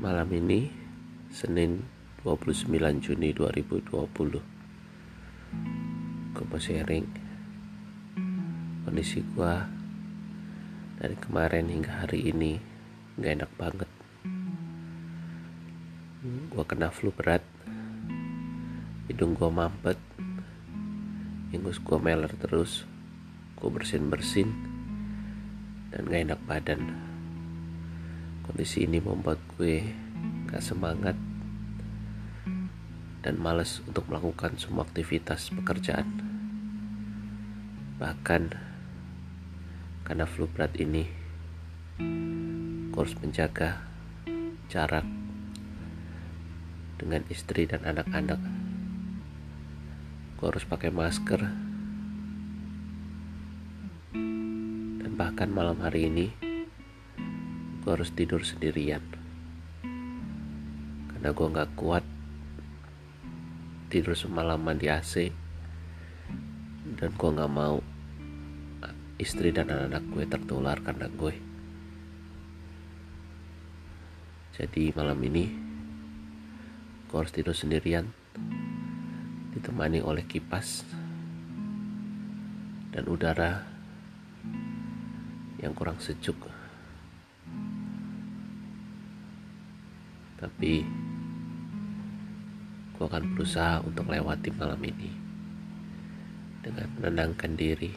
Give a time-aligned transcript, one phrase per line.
[0.00, 0.64] Malam ini
[1.28, 1.84] Senin
[2.24, 2.72] 29
[3.04, 3.92] Juni 2020
[6.32, 7.04] Gue mau sharing
[8.88, 9.54] Kondisi gue
[10.96, 12.56] Dari kemarin hingga hari ini
[13.20, 13.90] Gak enak banget.
[16.48, 17.44] Gue kena flu berat
[19.04, 20.00] Hidung gue mampet
[21.52, 22.88] Ingus gue meler terus
[23.52, 24.48] Gue bersin-bersin
[25.92, 27.09] Dan gak enak badan
[28.50, 29.78] Kondisi ini membuat gue
[30.50, 31.14] gak semangat
[33.22, 36.18] dan males untuk melakukan semua aktivitas pekerjaan.
[38.02, 38.42] Bahkan
[40.02, 41.06] karena flu berat ini,
[42.90, 43.86] gue harus menjaga
[44.66, 45.06] jarak
[46.98, 48.42] dengan istri dan anak-anak.
[50.42, 51.46] Gue harus pakai masker.
[55.06, 56.49] Dan bahkan malam hari ini,
[57.80, 59.00] gue harus tidur sendirian.
[61.08, 62.04] Karena gue nggak kuat
[63.88, 65.32] tidur semalaman di AC
[67.00, 67.80] dan gue nggak mau
[69.16, 71.34] istri dan anak-anak gue tertular karena gue.
[74.60, 75.44] Jadi malam ini
[77.08, 78.12] gue harus tidur sendirian
[79.56, 80.84] ditemani oleh kipas
[82.92, 83.64] dan udara
[85.60, 86.59] yang kurang sejuk
[90.40, 90.88] tapi
[92.96, 95.12] gue akan berusaha untuk melewati malam ini
[96.64, 97.92] dengan menenangkan diri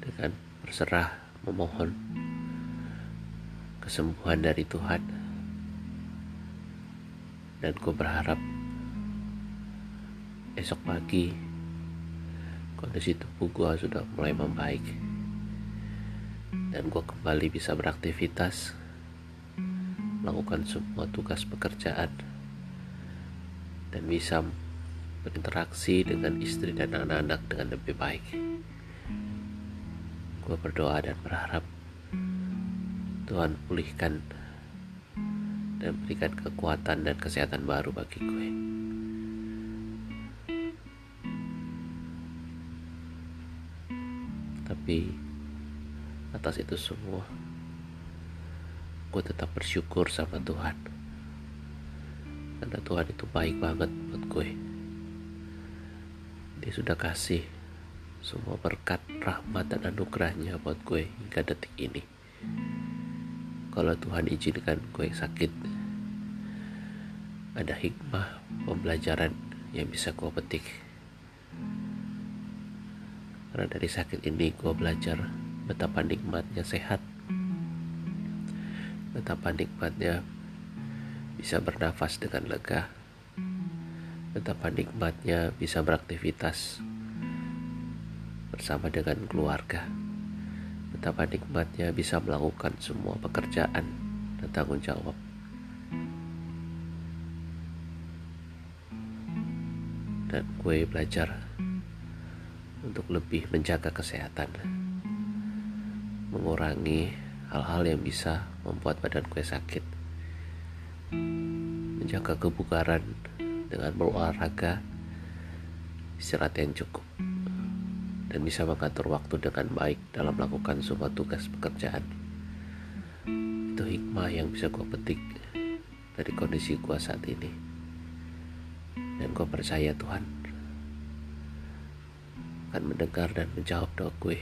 [0.00, 0.32] dengan
[0.64, 1.08] berserah
[1.44, 1.92] memohon
[3.80, 5.02] kesembuhan dari Tuhan.
[7.60, 8.40] Dan gue berharap
[10.56, 11.32] esok pagi
[12.80, 14.80] kondisi tubuh gue sudah mulai membaik
[16.72, 18.72] dan gue kembali bisa beraktivitas
[20.20, 22.12] melakukan semua tugas pekerjaan
[23.90, 24.44] dan bisa
[25.24, 28.24] berinteraksi dengan istri dan anak-anak dengan lebih baik.
[30.44, 31.64] Gue berdoa dan berharap
[33.28, 34.20] Tuhan pulihkan
[35.80, 38.48] dan berikan kekuatan dan kesehatan baru bagi gue.
[44.70, 44.98] Tapi
[46.30, 47.26] atas itu semua,
[49.10, 50.78] gue tetap bersyukur sama Tuhan.
[52.62, 54.48] Karena Tuhan itu baik banget buat gue.
[56.62, 57.42] Dia sudah kasih
[58.22, 62.06] semua berkat rahmat dan anugerahnya buat gue hingga detik ini.
[63.74, 65.52] Kalau Tuhan izinkan gue sakit
[67.58, 69.34] ada hikmah pembelajaran
[69.74, 70.62] yang bisa gue petik.
[73.50, 75.18] Karena dari sakit ini gue belajar
[75.66, 77.02] betapa nikmatnya sehat
[79.10, 80.22] Betapa nikmatnya
[81.34, 82.86] bisa bernafas dengan lega.
[84.30, 86.78] Betapa nikmatnya bisa beraktivitas
[88.54, 89.82] bersama dengan keluarga.
[90.94, 93.82] Betapa nikmatnya bisa melakukan semua pekerjaan
[94.38, 95.16] dan tanggung jawab.
[100.30, 101.34] Dan gue belajar
[102.86, 104.46] untuk lebih menjaga kesehatan,
[106.30, 109.82] mengurangi hal-hal yang bisa membuat badan gue sakit.
[111.98, 113.02] Menjaga kebugaran
[113.66, 114.78] dengan berolahraga,
[116.14, 117.02] istirahat yang cukup,
[118.30, 122.06] dan bisa mengatur waktu dengan baik dalam melakukan semua tugas pekerjaan.
[123.74, 125.18] Itu hikmah yang bisa gue petik
[126.14, 127.50] dari kondisi gue saat ini.
[128.94, 130.22] Dan gue percaya Tuhan
[132.70, 134.38] akan mendengar dan menjawab doa gue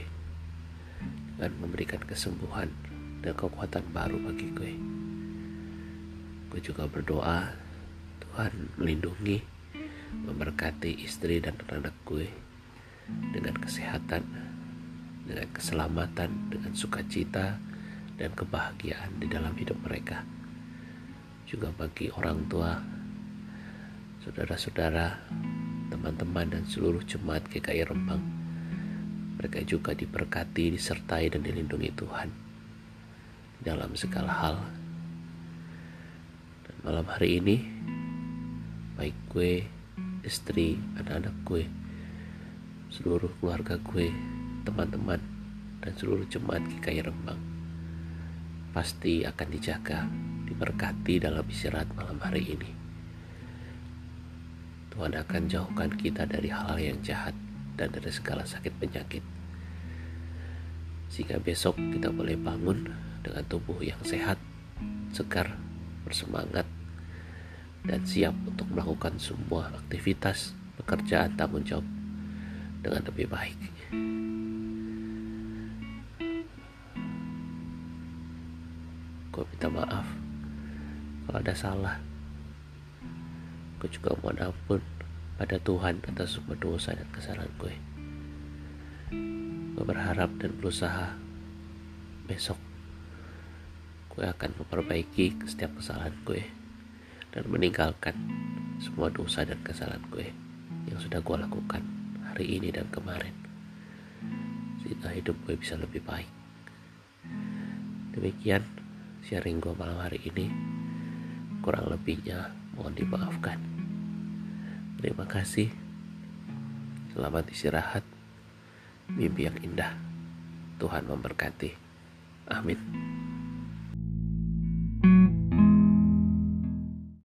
[1.33, 2.69] dengan memberikan kesembuhan
[3.19, 4.73] dan kekuatan baru bagi gue.
[6.49, 7.51] Gue juga berdoa
[8.23, 9.43] Tuhan melindungi,
[10.25, 12.25] memberkati istri dan anak gue
[13.35, 14.23] dengan kesehatan,
[15.27, 17.59] dengan keselamatan, dengan sukacita
[18.15, 20.23] dan kebahagiaan di dalam hidup mereka.
[21.43, 22.77] Juga bagi orang tua,
[24.23, 25.27] saudara-saudara,
[25.89, 28.21] teman-teman dan seluruh jemaat GKI Rembang.
[29.39, 32.48] Mereka juga diberkati, disertai dan dilindungi Tuhan
[33.59, 34.57] dalam segala hal.
[36.67, 37.57] Dan malam hari ini,
[38.95, 39.63] baik gue,
[40.23, 41.63] istri, anak-anak gue,
[42.91, 44.07] seluruh keluarga gue,
[44.63, 45.19] teman-teman,
[45.79, 47.49] dan seluruh jemaat GKI Rembang
[48.69, 50.05] pasti akan dijaga,
[50.45, 52.71] diberkati dalam istirahat malam hari ini.
[54.93, 57.33] Tuhan akan jauhkan kita dari hal-hal yang jahat
[57.79, 59.23] dan dari segala sakit penyakit.
[61.09, 64.39] Sehingga besok kita boleh bangun dengan tubuh yang sehat
[65.11, 65.57] segar,
[66.05, 66.65] bersemangat,
[67.83, 71.87] dan siap untuk melakukan semua aktivitas, pekerjaan, tanggung jawab
[72.83, 73.59] dengan lebih baik.
[79.29, 80.07] Gue minta maaf
[81.23, 81.95] kalau ada salah.
[83.79, 84.83] Gue juga mohon ampun
[85.39, 87.73] pada Tuhan atas semua dosa dan kesalahan gue.
[89.79, 91.15] Gue berharap dan berusaha
[92.27, 92.58] besok
[94.19, 96.43] gue akan memperbaiki setiap kesalahan gue
[97.31, 98.11] dan meninggalkan
[98.83, 100.27] semua dosa dan kesalahan gue
[100.91, 101.79] yang sudah gue lakukan
[102.27, 103.31] hari ini dan kemarin.
[104.83, 106.27] Sehingga hidup gue bisa lebih baik.
[108.11, 108.67] Demikian
[109.23, 110.51] sharing gue malam hari ini.
[111.63, 113.55] Kurang lebihnya mohon dimaafkan.
[114.99, 115.71] Terima kasih.
[117.15, 118.03] Selamat istirahat.
[119.07, 119.95] Mimpi yang indah.
[120.75, 121.71] Tuhan memberkati.
[122.51, 123.08] Amin